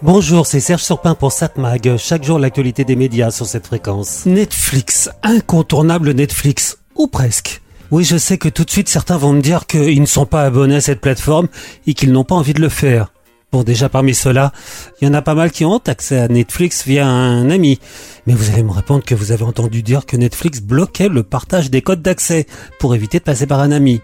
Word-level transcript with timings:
Bonjour, 0.00 0.46
c'est 0.46 0.60
Serge 0.60 0.84
Surpin 0.84 1.16
pour 1.16 1.32
SatMag. 1.32 1.96
Chaque 1.96 2.22
jour, 2.22 2.38
l'actualité 2.38 2.84
des 2.84 2.94
médias 2.94 3.32
sur 3.32 3.46
cette 3.46 3.66
fréquence. 3.66 4.26
Netflix, 4.26 5.10
incontournable 5.24 6.12
Netflix, 6.12 6.78
ou 6.94 7.08
presque. 7.08 7.62
Oui, 7.90 8.04
je 8.04 8.16
sais 8.16 8.38
que 8.38 8.48
tout 8.48 8.62
de 8.62 8.70
suite 8.70 8.88
certains 8.88 9.16
vont 9.16 9.32
me 9.32 9.40
dire 9.40 9.66
qu'ils 9.66 10.00
ne 10.00 10.06
sont 10.06 10.24
pas 10.24 10.44
abonnés 10.44 10.76
à 10.76 10.80
cette 10.80 11.00
plateforme 11.00 11.48
et 11.88 11.94
qu'ils 11.94 12.12
n'ont 12.12 12.22
pas 12.22 12.36
envie 12.36 12.54
de 12.54 12.60
le 12.60 12.68
faire. 12.68 13.12
Bon, 13.50 13.64
déjà 13.64 13.88
parmi 13.88 14.14
ceux-là, 14.14 14.52
il 15.00 15.08
y 15.08 15.10
en 15.10 15.14
a 15.14 15.22
pas 15.22 15.34
mal 15.34 15.50
qui 15.50 15.64
ont 15.64 15.78
accès 15.78 16.18
à 16.20 16.28
Netflix 16.28 16.86
via 16.86 17.08
un 17.08 17.50
ami. 17.50 17.80
Mais 18.28 18.34
vous 18.34 18.52
allez 18.52 18.62
me 18.62 18.70
répondre 18.70 19.02
que 19.02 19.16
vous 19.16 19.32
avez 19.32 19.42
entendu 19.42 19.82
dire 19.82 20.06
que 20.06 20.16
Netflix 20.16 20.60
bloquait 20.60 21.08
le 21.08 21.24
partage 21.24 21.72
des 21.72 21.82
codes 21.82 22.02
d'accès 22.02 22.46
pour 22.78 22.94
éviter 22.94 23.18
de 23.18 23.24
passer 23.24 23.48
par 23.48 23.58
un 23.58 23.72
ami. 23.72 24.00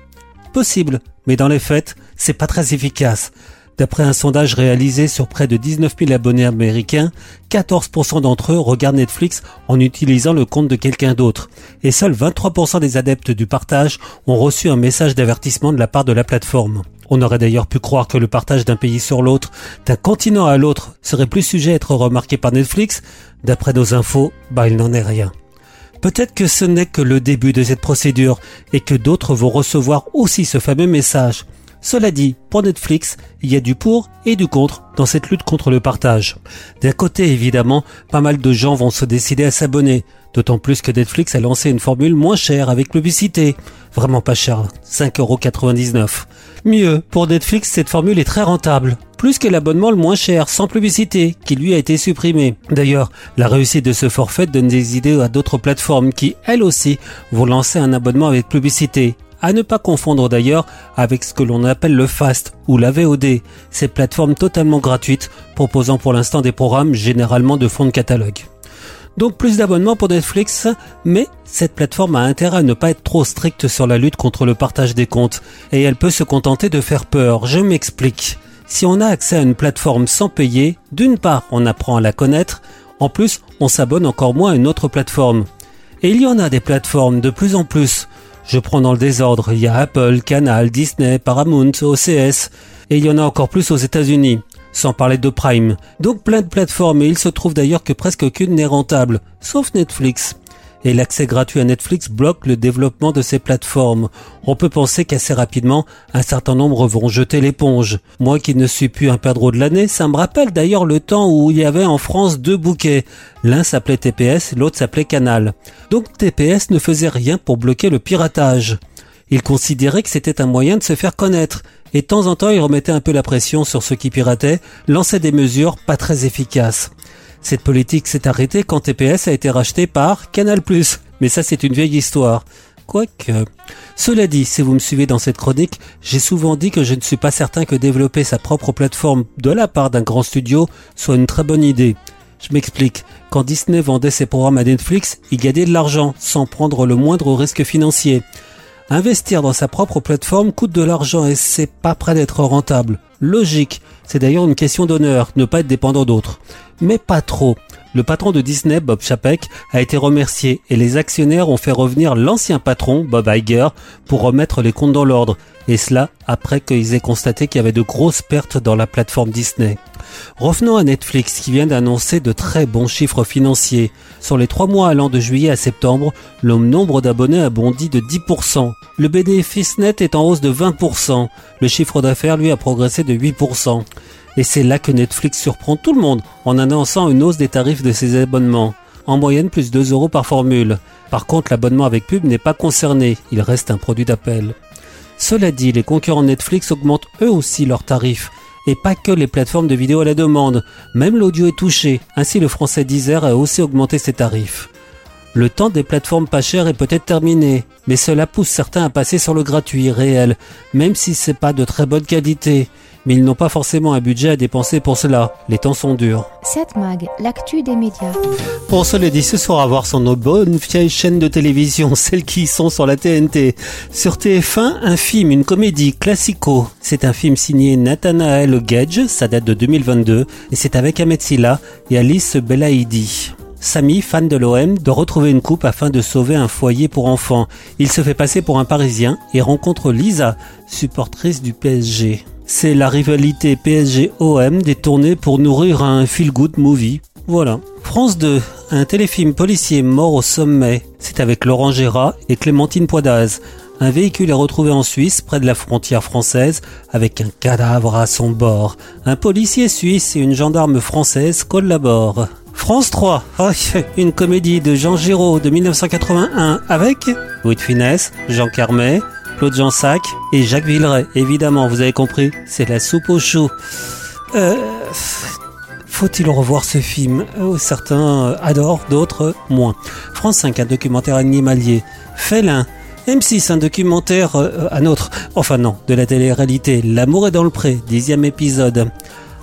Possible, 0.53 0.99
mais 1.29 1.37
dans 1.37 1.49
les 1.49 1.61
faits, 1.61 1.95
c'est 2.17 2.33
pas 2.33 2.49
très 2.49 2.75
efficace. 2.75 3.31
D'après 3.77 4.05
un 4.05 4.13
sondage 4.13 4.55
réalisé 4.55 5.09
sur 5.09 5.27
près 5.27 5.49
de 5.49 5.57
19 5.57 5.97
000 5.99 6.13
abonnés 6.13 6.45
américains, 6.45 7.11
14% 7.51 8.21
d'entre 8.21 8.53
eux 8.53 8.59
regardent 8.59 8.97
Netflix 8.97 9.43
en 9.67 9.81
utilisant 9.81 10.33
le 10.33 10.45
compte 10.45 10.69
de 10.69 10.77
quelqu'un 10.77 11.15
d'autre. 11.15 11.51
Et 11.83 11.91
seuls 11.91 12.15
23% 12.15 12.79
des 12.79 12.97
adeptes 12.97 13.33
du 13.33 13.47
partage 13.47 13.99
ont 14.29 14.37
reçu 14.37 14.69
un 14.69 14.77
message 14.77 15.17
d'avertissement 15.17 15.73
de 15.73 15.79
la 15.79 15.89
part 15.89 16.05
de 16.05 16.13
la 16.13 16.23
plateforme. 16.23 16.83
On 17.11 17.21
aurait 17.21 17.39
d'ailleurs 17.39 17.67
pu 17.67 17.81
croire 17.81 18.07
que 18.07 18.17
le 18.17 18.29
partage 18.29 18.65
d'un 18.65 18.77
pays 18.77 19.01
sur 19.01 19.23
l'autre, 19.23 19.51
d'un 19.87 19.97
continent 19.97 20.47
à 20.47 20.57
l'autre, 20.57 20.95
serait 21.03 21.27
plus 21.27 21.43
sujet 21.43 21.73
à 21.73 21.75
être 21.75 21.95
remarqué 21.95 22.37
par 22.37 22.53
Netflix. 22.53 23.03
D'après 23.43 23.73
nos 23.73 23.93
infos, 23.93 24.33
bah 24.53 24.69
il 24.69 24.77
n'en 24.77 24.93
est 24.93 25.03
rien. 25.03 25.33
Peut-être 26.01 26.35
que 26.35 26.47
ce 26.47 26.65
n'est 26.65 26.87
que 26.87 27.03
le 27.03 27.21
début 27.21 27.53
de 27.53 27.63
cette 27.63 27.81
procédure 27.81 28.39
et 28.73 28.81
que 28.81 28.95
d'autres 28.95 29.35
vont 29.35 29.51
recevoir 29.51 30.05
aussi 30.13 30.45
ce 30.45 30.59
fameux 30.59 30.87
message. 30.87 31.45
Cela 31.85 32.11
dit, 32.11 32.35
pour 32.49 32.63
Netflix, 32.63 33.19
il 33.43 33.53
y 33.53 33.57
a 33.57 33.61
du 33.61 33.75
pour 33.75 34.09
et 34.25 34.37
du 34.37 34.49
contre 34.49 34.85
dans 34.97 35.05
cette 35.05 35.29
lutte 35.29 35.43
contre 35.43 35.71
le 35.71 35.81
partage. 35.81 36.37
D'un 36.81 36.93
côté, 36.93 37.31
évidemment, 37.31 37.85
pas 38.11 38.23
mal 38.23 38.39
de 38.39 38.53
gens 38.55 38.75
vont 38.75 38.89
se 38.89 39.05
décider 39.05 39.45
à 39.45 39.51
s'abonner, 39.51 40.03
d'autant 40.33 40.57
plus 40.57 40.81
que 40.81 40.91
Netflix 40.91 41.35
a 41.35 41.41
lancé 41.41 41.69
une 41.69 41.79
formule 41.79 42.15
moins 42.15 42.37
chère 42.37 42.71
avec 42.71 42.91
publicité. 42.91 43.55
Vraiment 43.95 44.23
pas 44.23 44.35
cher, 44.35 44.65
5,99€. 44.83 46.25
Mieux, 46.65 47.03
pour 47.11 47.27
Netflix, 47.27 47.69
cette 47.71 47.91
formule 47.91 48.19
est 48.19 48.25
très 48.25 48.43
rentable. 48.43 48.97
Plus 49.19 49.39
que 49.39 49.47
l'abonnement 49.49 49.91
le 49.91 49.99
moins 49.99 50.17
cher, 50.17 50.49
sans 50.49 50.69
publicité, 50.69 51.37
qui 51.45 51.55
lui 51.55 51.75
a 51.75 51.79
été 51.79 51.99
supprimé. 51.99 52.57
D'ailleurs, 52.71 53.13
la 53.37 53.47
réussite 53.47 53.85
de 53.85 53.93
ce 53.93 54.09
forfait 54.09 54.47
donne 54.47 54.69
des 54.69 54.97
idées 54.97 55.21
à 55.21 55.29
d'autres 55.29 55.59
plateformes 55.59 56.15
qui, 56.15 56.35
elles 56.47 56.63
aussi, 56.63 56.99
vont 57.31 57.45
lancer 57.45 57.79
un 57.79 57.93
abonnement 57.93 58.29
avec 58.29 58.49
publicité. 58.49 59.17
À 59.45 59.53
ne 59.53 59.61
pas 59.61 59.79
confondre 59.79 60.31
d'ailleurs 60.31 60.65
avec 60.97 61.23
ce 61.23 61.35
que 61.35 61.43
l'on 61.43 61.65
appelle 61.65 61.95
le 61.95 62.07
FAST 62.07 62.55
ou 62.67 62.79
la 62.79 62.91
VOD, 62.91 63.43
ces 63.71 63.89
plateformes 63.89 64.35
totalement 64.35 64.79
gratuites 64.79 65.31
proposant 65.55 65.99
pour 65.99 66.15
l'instant 66.15 66.41
des 66.41 66.51
programmes 66.51 66.95
généralement 66.95 67.59
de 67.59 67.69
fonds 67.69 67.85
de 67.85 67.91
catalogue. 67.91 68.39
Donc 69.19 69.37
plus 69.37 69.59
d'abonnements 69.59 69.97
pour 69.97 70.09
Netflix, 70.09 70.67
mais 71.05 71.29
cette 71.45 71.75
plateforme 71.75 72.17
a 72.17 72.21
intérêt 72.21 72.57
à 72.57 72.63
ne 72.63 72.73
pas 72.73 72.89
être 72.89 73.03
trop 73.03 73.23
stricte 73.23 73.69
sur 73.69 73.87
la 73.87 73.99
lutte 73.99 74.17
contre 74.17 74.47
le 74.47 74.55
partage 74.55 74.95
des 74.95 75.07
comptes, 75.07 75.43
et 75.73 75.83
elle 75.83 75.97
peut 75.97 76.09
se 76.09 76.25
contenter 76.25 76.71
de 76.71 76.81
faire 76.81 77.05
peur. 77.05 77.45
Je 77.45 77.61
m'explique. 77.61 78.39
Si 78.67 78.87
on 78.87 79.03
a 79.03 79.09
accès 79.09 79.37
à 79.37 79.43
une 79.43 79.55
plateforme 79.55 80.07
sans 80.07 80.31
payer, 80.31 80.79
d'une 80.91 81.19
part 81.19 81.43
on 81.51 81.67
apprend 81.67 81.97
à 81.97 82.01
la 82.01 82.15
connaître, 82.15 82.63
en 82.99 83.11
plus 83.11 83.43
on 83.61 83.69
s'abonne 83.69 84.07
encore 84.07 84.35
moins 84.35 84.53
à 84.53 84.57
une 84.57 84.67
autre 84.67 84.89
plateforme. 84.89 85.45
Et 86.01 86.09
il 86.09 86.23
y 86.23 86.27
en 86.27 86.39
a 86.39 86.49
des 86.49 86.61
plateformes 86.61 87.21
de 87.21 87.29
plus 87.29 87.55
en 87.57 87.65
plus. 87.65 88.09
Je 88.47 88.59
prends 88.59 88.81
dans 88.81 88.93
le 88.93 88.99
désordre, 88.99 89.53
il 89.53 89.59
y 89.59 89.67
a 89.67 89.77
Apple, 89.77 90.21
Canal, 90.21 90.71
Disney, 90.71 91.19
Paramount, 91.19 91.73
OCS, 91.81 92.51
et 92.91 92.99
il 92.99 93.05
y 93.05 93.11
en 93.11 93.19
a 93.19 93.23
encore 93.23 93.49
plus 93.49 93.71
aux 93.71 93.77
États-Unis, 93.77 94.41
sans 94.73 94.93
parler 94.93 95.17
de 95.17 95.31
Prime. 95.31 95.77
Donc 95.99 96.23
plein 96.23 96.43
de 96.43 96.47
plateformes, 96.47 97.03
et 97.03 97.09
il 97.09 97.19
se 97.19 97.31
trouve 97.31 97.55
d'ailleurs 97.55 97.83
que 97.83 97.95
presque 97.95 98.23
aucune 98.23 98.55
n'est 98.55 98.67
rentable, 98.67 99.21
sauf 99.41 99.73
Netflix 99.75 100.37
et 100.85 100.93
l'accès 100.93 101.27
gratuit 101.27 101.61
à 101.61 101.65
Netflix 101.65 102.09
bloque 102.09 102.47
le 102.47 102.57
développement 102.57 103.13
de 103.13 103.23
ces 103.23 103.39
plateformes. 103.39 104.09
On 104.47 104.55
peut 104.55 104.69
penser 104.69 105.05
qu'assez 105.05 105.33
rapidement, 105.33 105.87
un 106.13 106.23
certain 106.23 106.55
nombre 106.55 106.87
vont 106.87 107.09
jeter 107.09 107.41
l'éponge. 107.41 107.99
Moi 108.21 108.39
qui 108.39 108.55
ne 108.55 108.67
suis 108.67 108.91
plus 108.91 109.11
un 109.11 109.17
perdreau 109.17 109.51
de 109.51 109.59
l'année, 109.59 109.89
ça 109.89 110.07
me 110.09 110.17
rappelle 110.17 110.53
d'ailleurs 110.53 110.85
le 110.85 111.01
temps 111.01 111.31
où 111.31 111.51
il 111.51 111.57
y 111.57 111.65
avait 111.65 111.85
en 111.85 111.99
France 111.99 112.39
deux 112.39 112.57
bouquets. 112.57 113.05
L'un 113.43 113.63
s'appelait 113.63 113.97
TPS, 113.97 114.55
l'autre 114.57 114.79
s'appelait 114.79 115.05
Canal. 115.05 115.55
Donc 115.91 116.13
TPS 116.17 116.71
ne 116.71 116.79
faisait 116.79 117.09
rien 117.09 117.39
pour 117.39 117.57
bloquer 117.57 117.89
le 117.89 117.99
piratage. 117.99 118.79
Il 119.31 119.43
considérait 119.43 120.03
que 120.03 120.11
c'était 120.11 120.43
un 120.43 120.47
moyen 120.47 120.77
de 120.77 120.83
se 120.83 120.95
faire 120.95 121.17
connaître, 121.17 121.63
et 121.95 122.03
de 122.03 122.07
temps 122.07 122.27
en 122.27 122.37
temps 122.37 122.51
il 122.51 122.61
remettait 122.61 122.93
un 122.93 123.01
peu 123.01 123.13
la 123.13 123.23
pression 123.23 123.65
sur 123.65 123.83
ceux 123.83 123.97
qui 123.97 124.11
pirataient, 124.11 124.61
lançait 124.87 125.19
des 125.19 125.33
mesures 125.33 125.77
pas 125.77 125.97
très 125.97 126.27
efficaces. 126.27 126.91
Cette 127.45 127.61
politique 127.61 128.09
s'est 128.09 128.27
arrêtée 128.27 128.63
quand 128.63 128.81
TPS 128.81 129.29
a 129.29 129.33
été 129.33 129.51
racheté 129.51 129.87
par 129.87 130.31
Canal+. 130.31 130.63
Mais 131.21 131.29
ça, 131.29 131.43
c'est 131.43 131.63
une 131.63 131.75
vieille 131.75 131.99
histoire. 131.99 132.47
Quoique. 132.87 133.45
Cela 133.97 134.27
dit, 134.27 134.47
si 134.47 134.63
vous 134.63 134.73
me 134.73 134.79
suivez 134.79 135.05
dans 135.05 135.19
cette 135.19 135.37
chronique, 135.37 135.79
j'ai 136.01 136.19
souvent 136.19 136.57
dit 136.57 136.71
que 136.71 136.83
je 136.83 136.95
ne 136.95 137.03
suis 137.03 137.19
pas 137.19 137.31
certain 137.31 137.67
que 137.67 137.77
développer 137.77 138.25
sa 138.25 138.39
propre 138.39 138.73
plateforme 138.73 139.27
de 139.37 139.51
la 139.51 139.69
part 139.69 139.91
d'un 139.91 140.01
grand 140.01 140.23
studio 140.23 140.69
soit 140.97 141.17
une 141.17 141.27
très 141.27 141.45
bonne 141.45 141.63
idée. 141.63 141.97
Je 142.41 142.55
m'explique. 142.55 143.05
Quand 143.29 143.45
Disney 143.45 143.83
vendait 143.83 144.11
ses 144.11 144.25
programmes 144.25 144.59
à 144.59 144.65
Netflix, 144.65 145.19
il 145.31 145.39
gagnait 145.39 145.67
de 145.67 145.73
l'argent 145.73 146.15
sans 146.19 146.47
prendre 146.47 146.87
le 146.87 146.97
moindre 146.97 147.35
risque 147.35 147.63
financier. 147.63 148.23
Investir 148.91 149.41
dans 149.41 149.55
sa 149.55 149.67
propre 149.67 150.01
plateforme 150.01 150.53
coûte 150.53 150.73
de 150.73 150.83
l'argent 150.83 151.27
et 151.27 151.35
c'est 151.35 151.71
pas 151.71 151.95
prêt 151.95 152.15
d'être 152.15 152.43
rentable. 152.45 152.99
Logique. 153.19 153.81
C'est 154.07 154.19
d'ailleurs 154.19 154.45
une 154.45 154.55
question 154.55 154.85
d'honneur, 154.85 155.31
ne 155.37 155.47
pas 155.47 155.61
être 155.61 155.67
dépendant 155.67 156.05
d'autres. 156.05 156.39
Mais 156.83 156.99
pas 156.99 157.23
trop. 157.23 157.57
Le 157.95 158.03
patron 158.03 158.33
de 158.33 158.41
Disney, 158.41 158.81
Bob 158.81 159.01
Chapek, 159.01 159.49
a 159.73 159.81
été 159.81 159.97
remercié 159.97 160.61
et 160.69 160.75
les 160.75 160.97
actionnaires 160.97 161.49
ont 161.49 161.57
fait 161.57 161.71
revenir 161.71 162.17
l'ancien 162.17 162.59
patron, 162.59 163.05
Bob 163.05 163.31
Iger, 163.33 163.69
pour 164.07 164.23
remettre 164.23 164.63
les 164.63 164.73
comptes 164.73 164.93
dans 164.93 165.05
l'ordre. 165.05 165.37
Et 165.69 165.77
cela 165.77 166.11
après 166.27 166.61
qu'ils 166.61 166.95
aient 166.95 167.01
constaté 167.01 167.47
qu'il 167.47 167.61
y 167.61 167.61
avait 167.61 167.71
de 167.71 167.83
grosses 167.83 168.21
pertes 168.21 168.59
dans 168.59 168.75
la 168.75 168.89
plateforme 168.89 169.31
Disney. 169.31 169.79
Revenons 170.37 170.77
à 170.77 170.85
Netflix 170.85 171.41
qui 171.41 171.53
vient 171.53 171.67
d'annoncer 171.67 172.19
de 172.21 172.33
très 172.33 172.67
bons 172.67 172.89
chiffres 172.89 173.23
financiers. 173.23 173.93
Sur 174.21 174.39
les 174.39 174.47
trois 174.49 174.67
mois 174.67 174.89
allant 174.89 175.09
de 175.09 175.21
juillet 175.21 175.51
à 175.51 175.57
septembre, 175.57 176.13
le 176.43 176.57
nombre 176.57 177.01
d'abonnés 177.01 177.43
a 177.43 177.51
bondi 177.51 177.89
de 177.89 178.01
10%. 178.01 178.73
Le 178.99 179.09
bénéfice 179.09 179.79
net 179.79 180.01
est 180.01 180.15
en 180.15 180.23
hausse 180.23 180.41
de 180.41 180.53
20%. 180.53 181.29
Le 181.61 181.69
chiffre 181.69 182.03
d'affaires, 182.03 182.37
lui, 182.37 182.51
a 182.51 182.57
progressé 182.57 183.05
de 183.05 183.15
8%. 183.15 183.85
Et 184.37 184.43
c'est 184.43 184.63
là 184.63 184.79
que 184.79 184.93
Netflix 184.93 185.41
surprend 185.41 185.77
tout 185.77 185.95
le 185.95 186.01
monde 186.01 186.23
en 186.45 186.59
annonçant 186.59 187.09
une 187.09 187.23
hausse 187.23 187.37
des 187.37 187.49
tarifs 187.49 187.83
de 187.83 187.93
ses 187.93 188.21
abonnements. 188.21 188.75
En 189.07 189.19
moyenne, 189.19 189.51
plus 189.51 189.71
2 189.71 189.93
euros 189.93 190.09
par 190.09 190.27
formule. 190.27 190.79
Par 191.11 191.27
contre, 191.27 191.53
l'abonnement 191.53 191.85
avec 191.85 192.07
pub 192.07 192.25
n'est 192.25 192.39
pas 192.39 192.55
concerné. 192.55 193.19
Il 193.33 193.41
reste 193.41 193.71
un 193.71 193.77
produit 193.77 194.05
d'appel. 194.05 194.55
Cela 195.19 195.53
dit, 195.53 195.73
les 195.73 195.83
concurrents 195.83 196.23
Netflix 196.23 196.73
augmentent 196.73 197.07
eux 197.23 197.31
aussi 197.31 197.67
leurs 197.67 197.85
tarifs 197.85 198.31
et 198.67 198.75
pas 198.75 198.95
que 198.95 199.13
les 199.13 199.27
plateformes 199.27 199.69
de 199.69 199.75
vidéo 199.75 200.01
à 200.01 200.05
la 200.05 200.15
demande. 200.15 200.65
Même 200.95 201.17
l'audio 201.17 201.47
est 201.47 201.57
touché. 201.57 202.01
Ainsi, 202.17 202.41
le 202.41 202.49
français 202.49 202.85
Deezer 202.85 203.25
a 203.25 203.37
aussi 203.37 203.63
augmenté 203.63 203.99
ses 203.99 204.15
tarifs. 204.15 204.71
Le 205.35 205.51
temps 205.51 205.69
des 205.69 205.83
plateformes 205.83 206.29
pas 206.29 206.41
chères 206.41 206.69
est 206.69 206.75
peut-être 206.75 207.05
terminé, 207.05 207.65
mais 207.89 207.97
cela 207.97 208.27
pousse 208.27 208.49
certains 208.49 208.85
à 208.85 208.91
passer 208.91 209.19
sur 209.19 209.35
le 209.35 209.43
gratuit 209.43 209.91
réel, 209.91 210.37
même 210.73 210.95
si 210.95 211.13
c'est 211.15 211.35
pas 211.35 211.53
de 211.53 211.65
très 211.65 211.87
bonne 211.87 212.07
qualité 212.07 212.69
mais 213.07 213.15
ils 213.15 213.25
n'ont 213.25 213.35
pas 213.35 213.49
forcément 213.49 213.95
un 213.95 214.01
budget 214.01 214.31
à 214.31 214.37
dépenser 214.37 214.81
pour 214.81 214.97
cela. 214.97 215.35
Les 215.49 215.59
temps 215.59 215.75
sont 215.75 215.95
durs. 215.95 216.27
7 216.43 216.77
Mag, 216.77 217.07
l'actu 217.19 217.63
des 217.63 217.77
médias. 217.77 218.13
Pour 218.69 218.87
cela 218.87 219.11
dit, 219.11 219.23
ce 219.23 219.37
soir 219.37 219.61
à 219.61 219.67
voir 219.67 219.87
sur 219.87 220.01
nos 220.01 220.17
bonnes 220.17 220.57
vieilles 220.57 220.91
chaînes 220.91 221.19
de 221.19 221.29
télévision, 221.29 221.95
celles 221.95 222.25
qui 222.25 222.47
sont 222.47 222.71
sur 222.71 222.87
la 222.87 222.97
TNT. 222.97 223.55
Sur 223.91 224.15
TF1, 224.15 224.79
un 224.83 224.97
film, 224.97 225.31
une 225.31 225.45
comédie 225.45 225.93
classico. 225.93 226.69
C'est 226.81 227.05
un 227.05 227.13
film 227.13 227.37
signé 227.37 227.77
Nathanael 227.77 228.61
Gage, 228.61 229.07
ça 229.07 229.29
date 229.29 229.45
de 229.45 229.55
2022, 229.55 230.27
et 230.53 230.57
c'est 230.57 230.77
avec 230.77 231.01
Ahmed 231.01 231.23
Silla 231.23 231.61
et 231.91 231.99
Alice 231.99 232.37
Belaïdi. 232.37 233.33
Samy, 233.65 234.03
fan 234.03 234.29
de 234.29 234.37
l'OM, 234.37 234.77
doit 234.77 234.95
retrouver 234.95 235.31
une 235.31 235.41
coupe 235.41 235.65
afin 235.65 235.89
de 235.89 236.03
sauver 236.03 236.37
un 236.37 236.49
foyer 236.49 236.87
pour 236.87 237.07
enfants. 237.07 237.49
Il 237.79 237.91
se 237.91 238.03
fait 238.03 238.13
passer 238.13 238.43
pour 238.43 238.59
un 238.59 238.67
Parisien 238.67 239.17
et 239.33 239.41
rencontre 239.41 239.91
Lisa, 239.91 240.37
supportrice 240.67 241.41
du 241.41 241.55
PSG. 241.55 242.27
C'est 242.47 242.75
la 242.75 242.89
rivalité 242.91 243.57
PSG-OM 243.57 244.63
détournée 244.63 245.17
pour 245.17 245.39
nourrir 245.39 245.83
un 245.83 246.05
feel-good 246.05 246.59
movie. 246.59 247.01
Voilà. 247.27 247.59
France 247.83 248.19
2, 248.19 248.43
un 248.71 248.85
téléfilm 248.85 249.33
policier 249.33 249.83
mort 249.83 250.13
au 250.13 250.21
sommet. 250.21 250.83
C'est 250.99 251.21
avec 251.21 251.47
Laurent 251.47 251.73
Gérard 251.73 252.15
et 252.29 252.37
Clémentine 252.37 252.87
Poidaz. 252.87 253.41
Un 253.81 253.91
véhicule 253.91 254.31
est 254.31 254.35
retrouvé 254.35 254.71
en 254.71 254.83
Suisse, 254.83 255.21
près 255.21 255.41
de 255.41 255.47
la 255.47 255.55
frontière 255.55 256.05
française, 256.05 256.61
avec 256.93 257.21
un 257.21 257.31
cadavre 257.41 257.97
à 257.97 258.07
son 258.07 258.31
bord. 258.31 258.77
Un 259.07 259.17
policier 259.17 259.69
suisse 259.69 260.15
et 260.15 260.21
une 260.21 260.35
gendarme 260.35 260.81
française 260.81 261.45
collaborent. 261.45 262.29
France 262.53 262.91
3, 262.91 263.25
une 263.97 264.13
comédie 264.13 264.61
de 264.61 264.75
Jean 264.75 264.97
Giraud 264.97 265.41
de 265.41 265.51
1981 265.51 266.61
avec 266.69 266.99
Louis 267.43 267.57
de 267.57 267.61
Finesse, 267.61 268.13
Jean 268.29 268.49
Carmet, 268.49 269.01
Claude 269.39 269.55
Jansac 269.55 270.03
et 270.33 270.43
Jacques 270.43 270.65
Villeray. 270.65 271.07
Évidemment, 271.15 271.69
vous 271.69 271.81
avez 271.81 271.93
compris, 271.93 272.31
c'est 272.47 272.69
la 272.69 272.81
soupe 272.81 273.09
au 273.09 273.19
chou. 273.19 273.49
Euh, 274.35 274.55
Faut-il 275.87 276.29
revoir 276.29 276.65
ce 276.65 276.79
film? 276.79 277.25
Euh, 277.39 277.57
Certains 277.59 278.37
adorent, 278.43 278.81
d'autres 278.91 279.35
moins. 279.49 279.75
France 280.13 280.39
5, 280.39 280.61
un 280.61 280.65
documentaire 280.65 281.17
animalier. 281.17 281.83
Félin. 282.17 282.67
M6, 283.07 283.53
un 283.53 283.59
documentaire, 283.59 284.37
euh, 284.37 284.69
un 284.71 284.87
autre, 284.87 285.11
enfin 285.35 285.59
non, 285.59 285.77
de 285.87 285.95
la 285.95 286.07
télé-réalité. 286.07 286.81
L'amour 286.83 287.29
est 287.29 287.33
dans 287.33 287.45
le 287.45 287.51
pré, 287.51 287.79
dixième 287.87 288.25
épisode. 288.25 288.91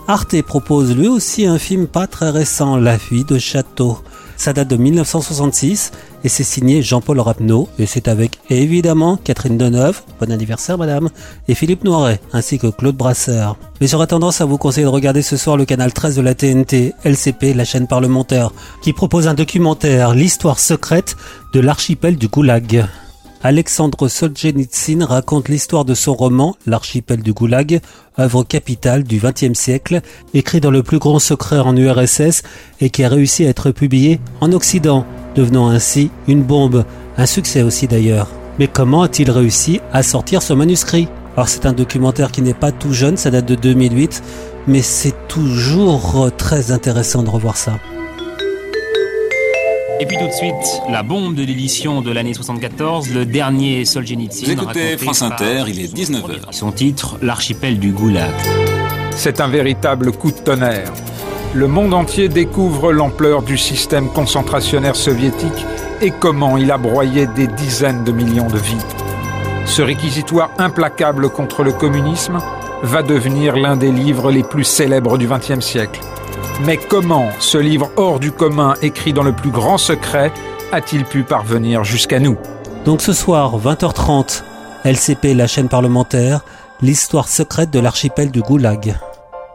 Arte 0.07 0.41
propose 0.41 0.95
lui 0.95 1.07
aussi 1.07 1.45
un 1.45 1.59
film 1.59 1.85
pas 1.85 2.07
très 2.07 2.31
récent, 2.31 2.75
La 2.77 2.97
fuite 2.97 3.29
de 3.29 3.37
château. 3.37 3.99
Ça 4.35 4.53
date 4.53 4.69
de 4.69 4.77
1966 4.77 5.91
et 6.23 6.29
c'est 6.29 6.43
signé 6.43 6.81
Jean-Paul 6.81 7.19
Rapneau 7.19 7.69
et 7.79 7.85
c'est 7.85 8.07
avec 8.07 8.39
évidemment 8.49 9.17
Catherine 9.17 9.57
Deneuve, 9.57 10.01
bon 10.19 10.31
anniversaire 10.31 10.77
madame, 10.77 11.09
et 11.47 11.55
Philippe 11.55 11.83
Noiret 11.83 12.19
ainsi 12.33 12.59
que 12.59 12.67
Claude 12.67 12.95
Brasseur. 12.95 13.57
Mais 13.79 13.87
j'aurais 13.87 14.07
tendance 14.07 14.41
à 14.41 14.45
vous 14.45 14.57
conseiller 14.57 14.85
de 14.85 14.91
regarder 14.91 15.21
ce 15.21 15.37
soir 15.37 15.57
le 15.57 15.65
canal 15.65 15.93
13 15.93 16.15
de 16.15 16.21
la 16.21 16.35
TNT, 16.35 16.93
LCP, 17.03 17.53
la 17.55 17.65
chaîne 17.65 17.87
parlementaire, 17.87 18.51
qui 18.81 18.93
propose 18.93 19.27
un 19.27 19.33
documentaire, 19.33 20.13
l'histoire 20.13 20.59
secrète 20.59 21.15
de 21.53 21.59
l'archipel 21.59 22.17
du 22.17 22.27
Goulag. 22.27 22.85
Alexandre 23.43 24.07
Solzhenitsyn 24.07 25.03
raconte 25.03 25.49
l'histoire 25.49 25.83
de 25.83 25.95
son 25.95 26.13
roman 26.13 26.55
L'archipel 26.67 27.23
du 27.23 27.33
Goulag, 27.33 27.81
œuvre 28.19 28.43
capitale 28.43 29.03
du 29.03 29.19
XXe 29.19 29.57
siècle, 29.57 30.01
écrit 30.35 30.61
dans 30.61 30.69
le 30.69 30.83
plus 30.83 30.99
grand 30.99 31.17
secret 31.17 31.57
en 31.57 31.75
URSS 31.75 32.43
et 32.81 32.91
qui 32.91 33.03
a 33.03 33.09
réussi 33.09 33.45
à 33.45 33.49
être 33.49 33.71
publié 33.71 34.19
en 34.41 34.51
Occident, 34.51 35.07
devenant 35.35 35.69
ainsi 35.69 36.11
une 36.27 36.43
bombe, 36.43 36.85
un 37.17 37.25
succès 37.25 37.63
aussi 37.63 37.87
d'ailleurs. 37.87 38.27
Mais 38.59 38.67
comment 38.67 39.03
a-t-il 39.03 39.31
réussi 39.31 39.79
à 39.93 40.03
sortir 40.03 40.41
ce 40.41 40.53
manuscrit? 40.53 41.07
Alors 41.35 41.47
c'est 41.47 41.65
un 41.65 41.73
documentaire 41.73 42.31
qui 42.31 42.41
n'est 42.41 42.53
pas 42.53 42.71
tout 42.71 42.93
jeune, 42.93 43.17
ça 43.17 43.31
date 43.31 43.45
de 43.45 43.55
2008, 43.55 44.21
mais 44.67 44.81
c'est 44.81 45.15
toujours 45.27 46.29
très 46.37 46.71
intéressant 46.71 47.23
de 47.23 47.29
revoir 47.29 47.57
ça. 47.57 47.79
Et 50.01 50.05
puis 50.07 50.17
tout 50.17 50.25
de 50.25 50.31
suite, 50.31 50.81
la 50.89 51.03
bombe 51.03 51.35
de 51.35 51.43
l'édition 51.43 52.01
de 52.01 52.11
l'année 52.11 52.33
74, 52.33 53.13
le 53.13 53.23
dernier 53.23 53.85
Solzhenitsyn. 53.85 54.47
Vous 54.47 54.51
écoutez 54.51 54.97
France 54.97 55.21
Inter, 55.21 55.65
il 55.67 55.79
est 55.79 55.95
19h. 55.95 56.51
Son 56.51 56.71
titre, 56.71 57.19
L'archipel 57.21 57.77
du 57.77 57.91
Goulag. 57.91 58.33
C'est 59.15 59.39
un 59.39 59.47
véritable 59.47 60.11
coup 60.11 60.31
de 60.31 60.37
tonnerre. 60.37 60.91
Le 61.53 61.67
monde 61.67 61.93
entier 61.93 62.29
découvre 62.29 62.93
l'ampleur 62.93 63.41
du 63.41 63.57
système 63.57 64.07
concentrationnaire 64.07 64.95
soviétique 64.95 65.65
et 66.01 66.11
comment 66.11 66.55
il 66.55 66.71
a 66.71 66.77
broyé 66.77 67.27
des 67.27 67.47
dizaines 67.47 68.05
de 68.05 68.13
millions 68.13 68.47
de 68.47 68.57
vies. 68.57 68.85
Ce 69.65 69.81
réquisitoire 69.81 70.51
implacable 70.57 71.29
contre 71.29 71.63
le 71.63 71.73
communisme 71.73 72.37
va 72.83 73.03
devenir 73.03 73.57
l'un 73.57 73.75
des 73.75 73.91
livres 73.91 74.31
les 74.31 74.43
plus 74.43 74.63
célèbres 74.63 75.17
du 75.17 75.27
XXe 75.27 75.59
siècle. 75.59 75.99
Mais 76.65 76.77
comment 76.77 77.27
ce 77.39 77.57
livre 77.57 77.91
hors 77.97 78.21
du 78.21 78.31
commun, 78.31 78.75
écrit 78.81 79.11
dans 79.11 79.23
le 79.23 79.33
plus 79.33 79.51
grand 79.51 79.77
secret, 79.77 80.31
a-t-il 80.71 81.03
pu 81.03 81.23
parvenir 81.23 81.83
jusqu'à 81.83 82.19
nous? 82.19 82.37
Donc 82.85 83.01
ce 83.01 83.11
soir, 83.11 83.59
20h30, 83.59 84.43
LCP, 84.85 85.33
la 85.35 85.47
chaîne 85.47 85.67
parlementaire, 85.67 86.45
l'histoire 86.81 87.27
secrète 87.27 87.71
de 87.71 87.79
l'archipel 87.79 88.31
du 88.31 88.41
Goulag. 88.41 88.95